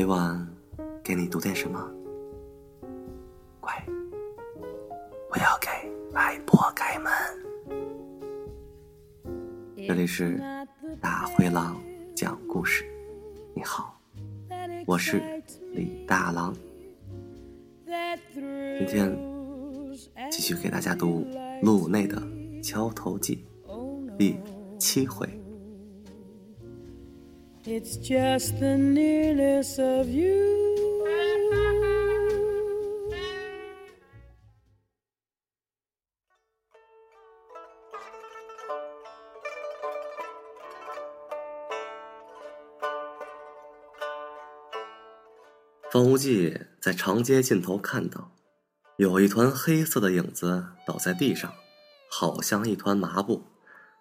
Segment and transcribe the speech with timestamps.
[0.00, 0.48] 每晚
[1.04, 1.78] 给你读点什么？
[3.60, 3.70] 乖，
[5.30, 5.68] 我要给
[6.14, 7.12] 外婆开门。
[9.86, 10.40] 这里是
[11.02, 11.78] 大灰狼
[12.16, 12.82] 讲故事。
[13.54, 14.00] 你好，
[14.86, 15.20] 我是
[15.74, 16.56] 李大狼。
[18.78, 19.14] 今天
[20.30, 21.26] 继续给大家读
[21.60, 22.18] 鹿内的
[22.62, 23.44] 《敲头记》
[24.16, 24.40] 第
[24.78, 25.28] 七回。
[27.66, 30.58] It's just the nearness of you.
[45.92, 48.32] 方无忌在长街尽头看到，
[48.96, 51.52] 有一团黑色的影子倒在地上，
[52.08, 53.42] 好像一团麻布。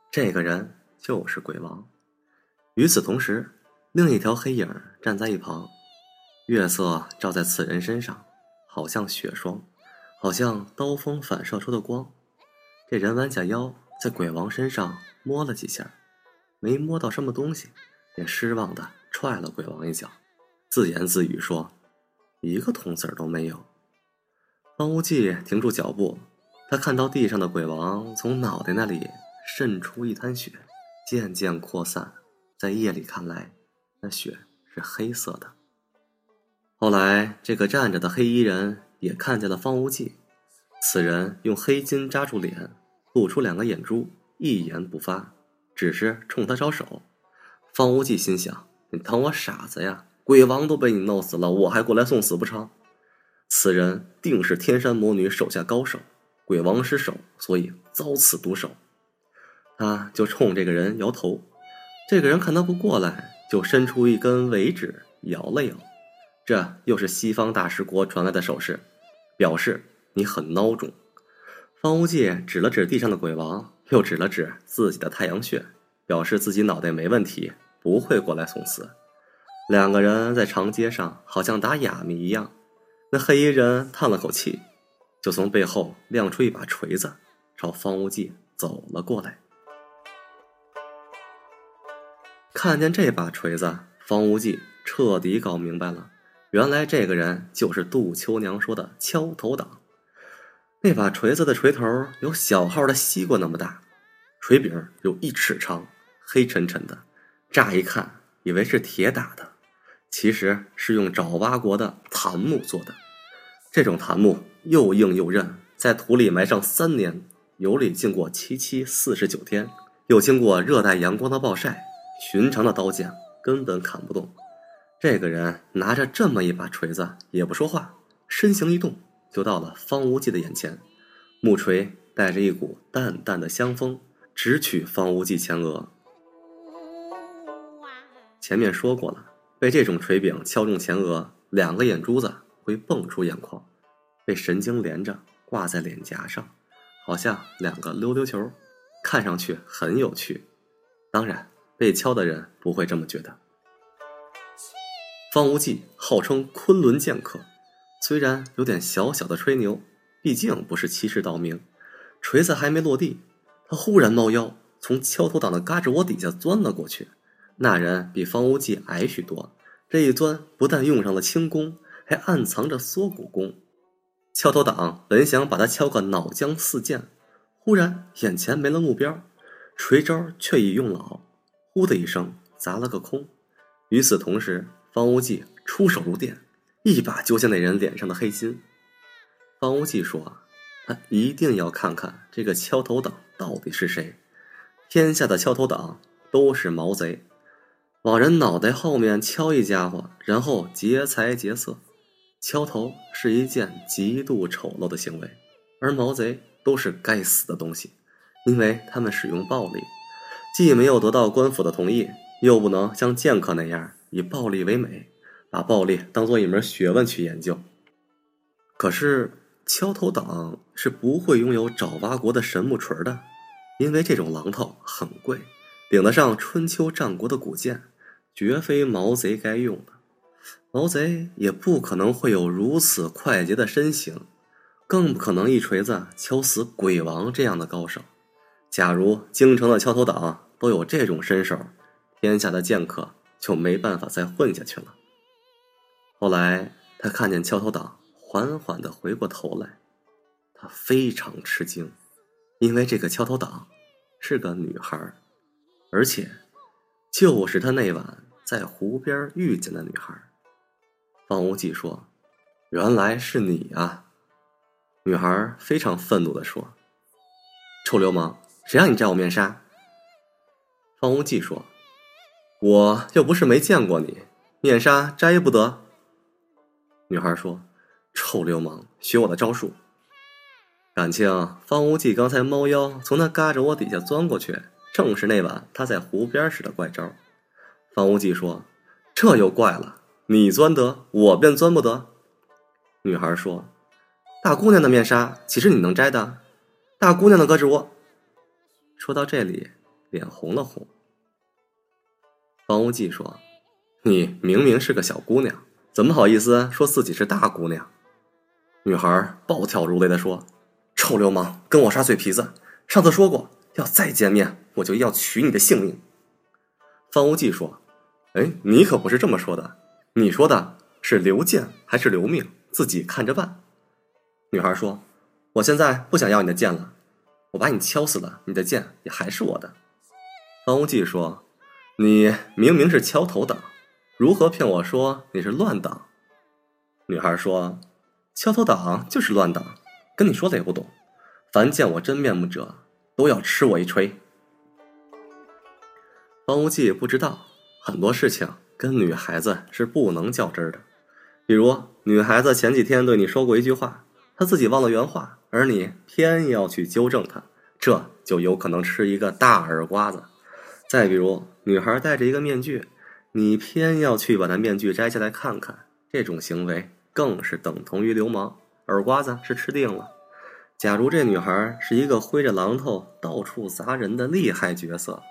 [0.10, 1.86] 这个人就是鬼王。
[2.80, 3.52] 与此同时，
[3.92, 4.66] 另一条黑影
[5.02, 5.68] 站在一旁，
[6.48, 8.24] 月色照在此人身上，
[8.70, 9.62] 好像雪霜，
[10.22, 12.10] 好像刀锋反射出的光。
[12.90, 15.94] 这人弯下腰，在鬼王身上摸了几下，
[16.62, 17.68] 没摸到什么东西，
[18.16, 20.10] 便失望的踹了鬼王一脚，
[20.70, 21.70] 自言自语说
[22.40, 23.66] ：“一个铜子儿都没有。”
[24.80, 26.18] 方无忌停住脚步，
[26.70, 29.10] 他看到地上的鬼王从脑袋那里
[29.58, 30.54] 渗出一滩血，
[31.06, 32.14] 渐渐扩散。
[32.60, 33.54] 在夜里看来，
[34.02, 34.38] 那血
[34.76, 35.54] 是黑色的。
[36.76, 40.16] 后来，这个站着的黑衣人也看见了方无忌。
[40.82, 42.76] 此人用黑巾扎住脸，
[43.14, 45.34] 露出两个眼珠，一言不发，
[45.74, 47.02] 只是冲他招手。
[47.74, 50.08] 方无忌心想：“你当我傻子呀？
[50.26, 52.70] 鬼王都被你弄死了，我还过来送死不成？”
[53.48, 56.00] 此人定是天山魔女手下高手，
[56.44, 58.72] 鬼王失手，所以遭此毒手。
[59.78, 61.42] 他就冲这个人摇头。
[62.10, 65.76] 这个人看他不过来，就伸出一根尾指摇了摇，
[66.44, 68.80] 这又是西方大食国传来的手势，
[69.38, 70.92] 表示你很孬种。
[71.80, 75.64] 方无忌指了指地上的鬼王，又指了指自己的太阳穴，
[76.08, 78.90] 表示自己脑袋没问题，不会过来送死。
[79.70, 82.52] 两个人在长街上好像打哑谜一样。
[83.12, 84.60] 那黑衣人叹了口气，
[85.22, 87.14] 就从背后亮出一把锤子，
[87.56, 89.38] 朝方无忌走了过来。
[92.54, 96.10] 看见这把锤子，方无忌彻底搞明白了，
[96.52, 99.80] 原来这个人就是杜秋娘说的敲头党。
[100.82, 103.82] 那把锤子的锤头有小号的西瓜那么大，
[104.42, 105.88] 锤柄有一尺长，
[106.26, 106.98] 黑沉沉的，
[107.52, 109.52] 乍一看以为是铁打的，
[110.10, 112.94] 其实是用爪哇国的檀木做的。
[113.72, 117.22] 这种檀木又硬又韧，在土里埋上三年，
[117.58, 119.70] 油里浸过七七四十九天，
[120.08, 121.84] 又经过热带阳光的暴晒。
[122.20, 124.30] 寻常的刀剑根本砍不动，
[125.00, 127.96] 这个人拿着这么一把锤子也不说话，
[128.28, 128.94] 身形一动
[129.32, 130.78] 就到了方无忌的眼前，
[131.42, 134.00] 木锤带着一股淡淡的香风，
[134.36, 135.88] 直取方无忌前额。
[138.42, 139.26] 前面说过了，
[139.58, 142.34] 被这种锤柄敲中前额，两个眼珠子
[142.64, 143.66] 会蹦出眼眶，
[144.26, 146.50] 被神经连着挂在脸颊上，
[147.06, 148.52] 好像两个溜溜球，
[149.04, 150.44] 看上去很有趣。
[151.12, 151.49] 当然。
[151.80, 153.38] 被敲的人不会这么觉得。
[155.34, 157.40] 方无忌号称昆仑剑客，
[158.02, 159.82] 虽然有点小小的吹牛，
[160.22, 161.62] 毕竟不是欺世盗名。
[162.22, 163.22] 锤子还没落地，
[163.70, 167.08] 他忽然猫腰，从敲头党的嘎吱窝底下钻了过去。
[167.56, 169.56] 那人比方无忌矮许多，
[169.90, 173.56] 这一钻不但用上了轻功，还暗藏着缩骨功。
[174.34, 177.08] 敲头党本想把他敲个脑浆四溅，
[177.58, 179.22] 忽然眼前没了目标，
[179.78, 181.22] 锤招却已用老。
[181.80, 183.26] 呼的一声，砸了个空。
[183.88, 186.38] 与此同时，方无忌出手如电，
[186.84, 188.62] 一把揪下那人脸上的黑心。
[189.62, 190.42] 方无忌说
[190.86, 194.14] ：“他一定要看看这个敲头党到底是谁。
[194.90, 196.02] 天下的敲头党
[196.34, 197.24] 都是毛贼，
[198.02, 201.78] 往人脑袋后面敲一家伙，然后劫财劫色。
[202.42, 205.32] 敲头是一件极度丑陋的行为，
[205.80, 207.92] 而毛贼都是该死的东西，
[208.46, 209.80] 因为他们使用暴力。”
[210.56, 212.10] 既没有得到官府的同意，
[212.42, 215.10] 又不能像剑客那样以暴力为美，
[215.50, 217.60] 把暴力当做一门学问去研究。
[218.78, 219.32] 可是
[219.66, 223.20] 敲头党是不会拥有爪哇国的神木锤的，
[223.80, 225.40] 因为这种榔头很贵，
[225.90, 227.84] 顶得上春秋战国的古剑，
[228.34, 229.94] 绝非毛贼该用的。
[230.72, 234.22] 毛贼也不可能会有如此快捷的身形，
[234.88, 238.02] 更不可能一锤子敲死鬼王这样的高手。
[238.70, 241.60] 假如京城的敲头党都有这种身手，
[242.22, 244.94] 天下的剑客就没办法再混下去了。
[246.20, 249.80] 后来他看见敲头党缓缓的回过头来，
[250.54, 251.92] 他非常吃惊，
[252.60, 253.68] 因为这个敲头党
[254.20, 255.14] 是个女孩，
[255.92, 256.30] 而且
[257.12, 260.14] 就是他那晚在湖边遇见的女孩。
[261.28, 262.06] 方无忌说
[262.70, 264.06] ：“原来是你啊！”
[265.06, 266.74] 女孩非常愤怒的说
[267.86, 268.38] ：“臭流氓，
[268.70, 269.64] 谁让你摘我面纱？”
[271.02, 271.66] 方无忌说
[272.62, 274.20] ：“我又不是没见过你，
[274.62, 275.82] 面纱摘不得。”
[277.10, 277.62] 女孩说
[278.14, 279.74] ：“臭流氓，学我的招数。”
[280.94, 284.62] 感情方无忌刚才猫腰从那嘎着窝底下钻过去，
[284.94, 287.12] 正是那晚他在湖边使的怪招。
[287.96, 288.64] 方无忌说
[289.16, 289.96] ：“这又怪了。”
[290.32, 292.06] 你钻得，我便钻不得。
[293.02, 293.66] 女孩说
[294.44, 296.38] ：“大姑娘的面纱岂是你能摘的？
[297.00, 297.90] 大姑娘的胳肢窝。”
[299.00, 299.72] 说到这里，
[300.10, 300.86] 脸红了红。
[302.68, 303.40] 方无忌说
[304.04, 305.64] ：“你明明是个小姑娘，
[305.94, 307.90] 怎么好意思说自己是大姑娘？”
[308.84, 310.46] 女孩暴跳如雷的说
[310.96, 312.52] ：“臭流氓，跟我耍嘴皮子！
[312.90, 316.02] 上次说过，要再见面，我就要取你的性命。”
[317.10, 317.82] 方无忌说
[318.36, 319.78] ：“哎，你可不是这么说的。”
[320.16, 322.52] 你说的是留剑还是留命？
[322.70, 323.62] 自己看着办。
[324.52, 325.02] 女孩说
[325.54, 326.94] ：“我现在不想要你的剑了，
[327.52, 329.74] 我把你敲死了，你的剑也还是我的。”
[330.66, 331.46] 方无忌说
[331.98, 333.58] ：“你明明是敲头党，
[334.18, 336.06] 如何骗我说你是乱党？”
[337.08, 337.80] 女孩说
[338.36, 339.76] ：“敲头党就是乱党，
[340.16, 340.90] 跟你说的也不懂。
[341.52, 342.76] 凡见我真面目者，
[343.16, 344.18] 都要吃我一锤。”
[346.46, 347.48] 方无忌不知道
[347.84, 348.56] 很多事情。
[348.78, 350.80] 跟女孩子是不能较真的，
[351.46, 354.06] 比如女孩子前几天对你说过一句话，
[354.38, 357.44] 她自己忘了原话，而你偏要去纠正她，
[357.80, 360.24] 这就有可能吃一个大耳刮子。
[360.88, 362.88] 再比如，女孩戴着一个面具，
[363.32, 368.58] 你偏要去把那面具摘下来看看，这种行为更是等同于流氓，
[368.88, 370.10] 耳刮子是吃定了。
[370.78, 375.22] 假如这女孩是一个挥着榔头到处砸人的厉害角色，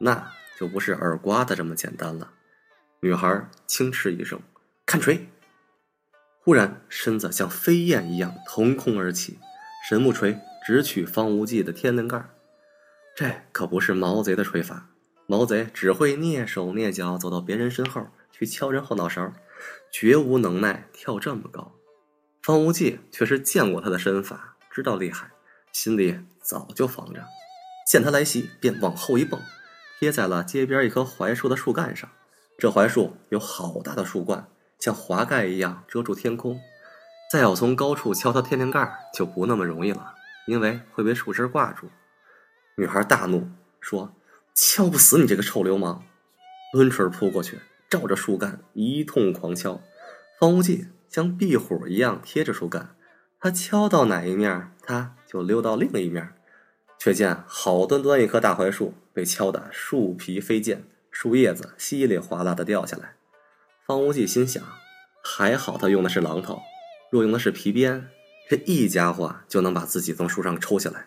[0.00, 2.30] 那就不是耳刮子这么简单了。
[3.00, 4.40] 女孩轻嗤一声，
[4.84, 5.28] 看锤。
[6.40, 9.38] 忽然，身子像飞燕一样腾空而起，
[9.86, 12.24] 神木锤直取方无忌的天灵盖。
[13.14, 14.90] 这可不是毛贼的锤法，
[15.26, 19.32] 毛贼只会蹑手蹑脚走到别人身后去敲人后脑勺，
[19.92, 21.74] 绝无能耐跳这么高。
[22.42, 25.30] 方无忌却是见过他的身法，知道厉害，
[25.72, 27.24] 心里早就防着。
[27.86, 29.40] 见他来袭，便往后一蹦，
[29.98, 32.08] 贴在了街边一棵槐树的树干上。
[32.56, 34.48] 这槐树有好大的树冠，
[34.78, 36.60] 像华盖一样遮住天空。
[37.30, 40.14] 再要从高处敲它天灵盖就不那么容易了，
[40.46, 41.90] 因为会被树枝挂住。
[42.76, 44.14] 女孩大怒说
[44.54, 46.02] ：“敲不死你这个臭流氓！”
[46.72, 47.58] 抡锤扑过去，
[47.90, 49.80] 照着树干一通狂敲。
[50.38, 52.96] 方无忌像壁虎一样贴着树干，
[53.40, 56.34] 他敲到哪一面，他就溜到另一面。
[56.98, 60.84] 却见好端端一棵大槐树被敲得树皮飞溅。
[61.10, 63.16] 树叶子稀里哗啦的掉下来，
[63.86, 64.62] 方无忌心想：
[65.22, 66.60] 还好他用的是榔头，
[67.10, 68.08] 若用的是皮鞭，
[68.48, 71.06] 这一家伙就能把自己从树上抽下来。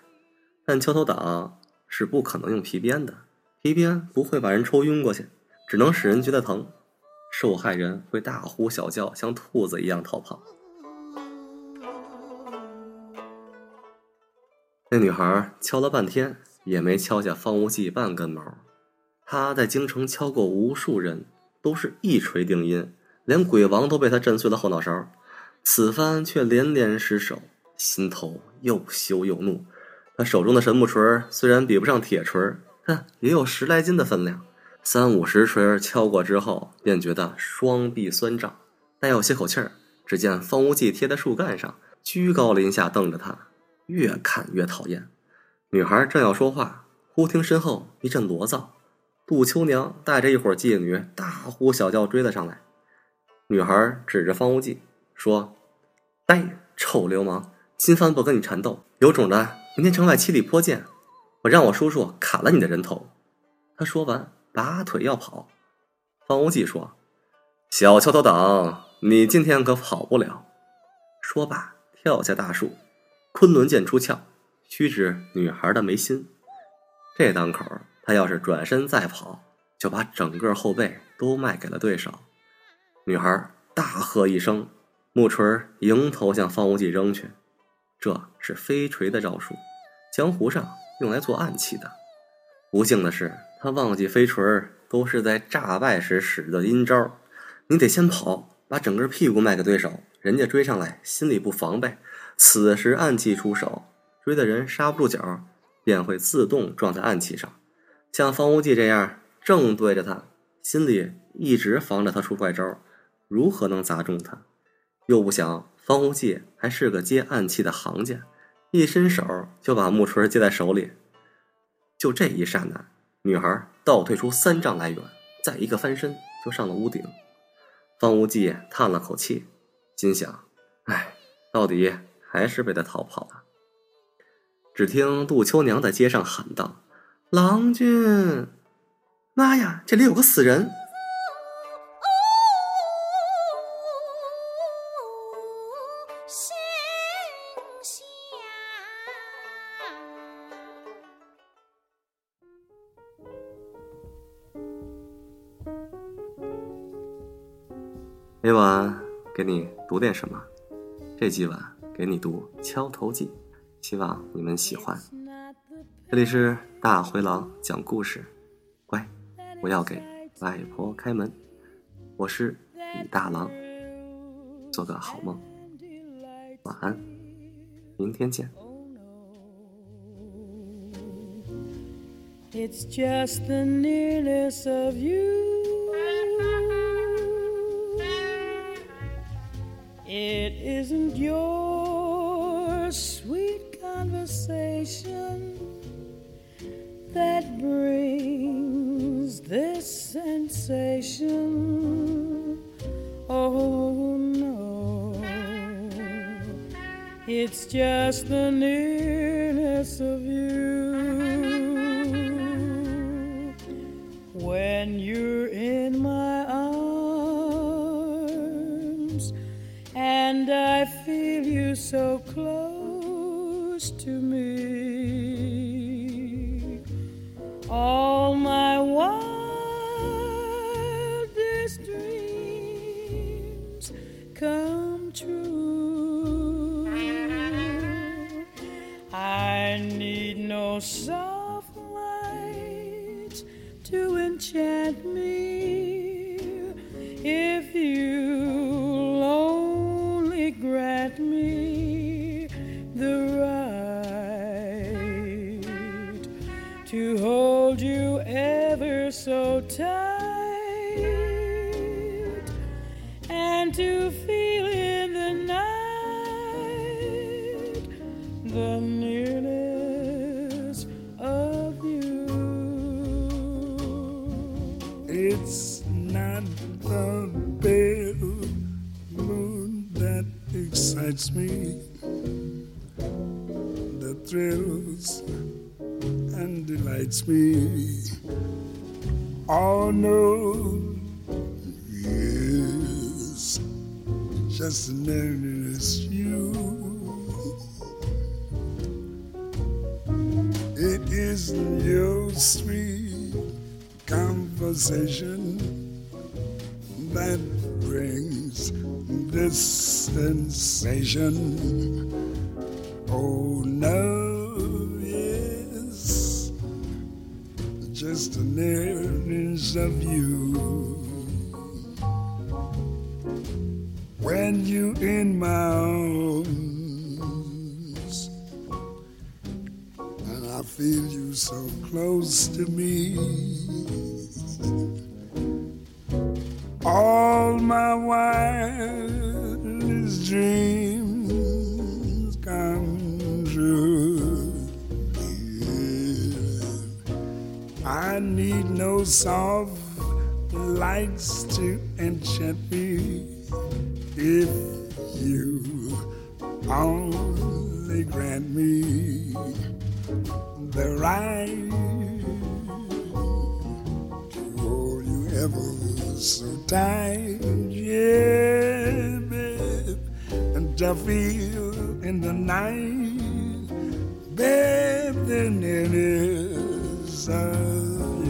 [0.65, 3.13] 但敲头党是不可能用皮鞭的，
[3.61, 5.27] 皮鞭不会把人抽晕过去，
[5.67, 6.67] 只能使人觉得疼。
[7.31, 10.41] 受害人会大呼小叫，像兔子一样逃跑。
[14.89, 18.43] 那女孩敲了半天，也没敲下方无忌半根毛。
[19.25, 21.25] 他在京城敲过无数人，
[21.61, 22.93] 都是一锤定音，
[23.23, 25.09] 连鬼王都被他震碎了后脑勺。
[25.63, 27.41] 此番却连连失手，
[27.77, 29.65] 心头又羞又怒。
[30.17, 32.39] 他手中的神木锤虽然比不上铁锤，
[32.85, 34.45] 但也有十来斤的分量。
[34.83, 38.59] 三五十锤敲过之后，便觉得双臂酸胀，
[38.99, 39.71] 待要歇口气儿，
[40.05, 43.47] 只见方无忌贴在树干上，居高临下瞪着他，
[43.85, 45.07] 越看越讨厌。
[45.69, 48.65] 女孩正要说话，忽听身后一阵罗噪。
[49.27, 52.61] 杜秋娘带着一伙妓女大呼小叫追了上来，
[53.47, 54.81] 女孩指着方无忌
[55.21, 55.55] 说
[56.25, 57.51] ：“呆，臭流氓！
[57.77, 60.83] 今番不跟你缠斗，有种的明天城外七里坡见，
[61.43, 63.07] 我让我叔叔砍了你的人头。”
[63.77, 65.47] 他说完拔腿要跑，
[66.25, 66.95] 方无忌说
[67.69, 70.47] ：“小敲头党，你今天可跑不了。”
[71.21, 72.75] 说罢跳下大树，
[73.31, 74.21] 昆仑剑出鞘，
[74.67, 76.27] 虚指女孩的眉心。
[77.15, 77.63] 这当口。
[78.01, 79.43] 他要是转身再跑，
[79.77, 82.11] 就把整个后背都卖给了对手。
[83.05, 84.67] 女孩大喝一声，
[85.13, 87.31] 木锤迎头向方无忌扔去。
[87.99, 89.55] 这是飞锤的招数，
[90.15, 90.69] 江湖上
[91.01, 91.91] 用来做暗器的。
[92.71, 94.41] 不幸的是，他忘记飞锤
[94.89, 97.19] 都是在诈败时使的阴招。
[97.67, 101.97] 你得先跑，把整个屁股卖给对手，人家追上来，心里不防备，
[102.37, 103.83] 此时暗器出手，
[104.23, 105.45] 追的人刹不住脚，
[105.83, 107.51] 便会自动撞在暗器上。
[108.13, 110.23] 像方无忌这样正对着他，
[110.63, 112.81] 心里一直防着他出怪招，
[113.27, 114.41] 如何能砸中他？
[115.11, 118.21] 又不想方无忌还是个接暗器的行家，
[118.71, 120.91] 一伸手就把木锤接在手里。
[121.97, 122.85] 就这一刹那，
[123.23, 125.03] 女孩倒退出三丈来远，
[125.43, 126.15] 再一个翻身
[126.45, 127.03] 就上了屋顶。
[127.99, 129.47] 方无忌叹了口气，
[129.97, 130.45] 心想
[130.87, 131.13] ：“哎，
[131.51, 131.93] 到底
[132.25, 133.43] 还是被他逃跑了。”
[134.73, 136.81] 只听杜秋娘在街上喊道
[137.29, 138.47] ：“郎君，
[139.33, 140.71] 妈呀，这里有个死人！”
[158.43, 158.91] 每晚
[159.35, 160.41] 给你读点什么，
[161.15, 161.59] 这几晚
[161.93, 163.27] 给你读《敲头记》，
[163.87, 164.99] 希望你们喜欢。
[166.09, 168.25] 这里是大灰狼讲故事，
[168.87, 169.07] 乖，
[169.61, 170.01] 我要给
[170.39, 171.31] 外婆开门。
[172.17, 173.47] 我是李大狼，
[174.71, 175.39] 做个好梦，
[176.63, 176.99] 晚安，
[177.95, 178.49] 明天见。
[182.51, 185.60] It's just the nearness of you.
[190.13, 195.57] It isn't your sweet conversation
[197.13, 201.41] that brings this sensation.
[203.29, 205.15] Oh no,
[207.25, 210.91] it's just the nearness of you.
[214.33, 216.30] When you're in my
[221.75, 224.80] so close to me,
[281.11, 281.77] excites me,
[283.99, 285.19] that thrills
[286.39, 288.01] and delights me.
[289.49, 290.95] Oh no,
[291.89, 293.59] yes,
[294.47, 296.53] just the nearness you.
[300.77, 303.33] It isn't your sweet
[304.05, 305.40] conversation
[309.31, 309.57] this
[310.11, 311.33] sensation.
[313.09, 316.51] Oh no, yes,
[317.93, 320.51] just the nearness of you.
[324.19, 326.69] When you in my arms,
[329.97, 333.50] and I feel you so close to me.
[340.01, 341.45] Wildest dreams
[342.37, 344.53] come true.
[345.59, 346.31] Yeah.
[347.85, 349.77] I need no soft
[350.51, 353.25] lights to enchant me
[354.17, 354.49] if
[355.21, 355.97] you
[356.69, 359.33] only grant me
[360.71, 361.69] the right
[364.31, 365.71] to hold you ever
[366.19, 367.39] so tight,
[367.69, 368.40] yeah,
[370.81, 373.67] Daffodil in the night,
[374.33, 378.20] bathing in his sun.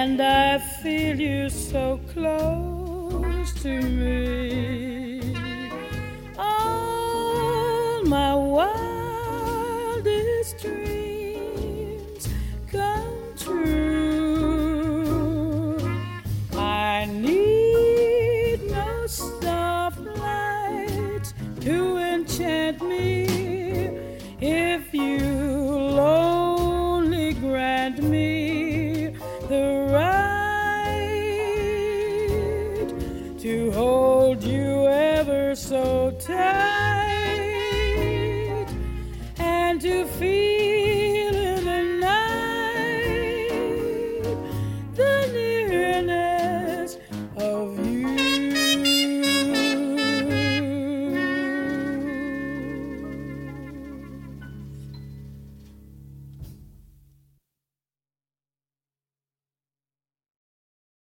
[0.00, 5.20] Of I feel you so close to me.
[6.38, 9.98] All my wildest
[10.58, 10.89] dreams
[35.60, 36.89] so tired.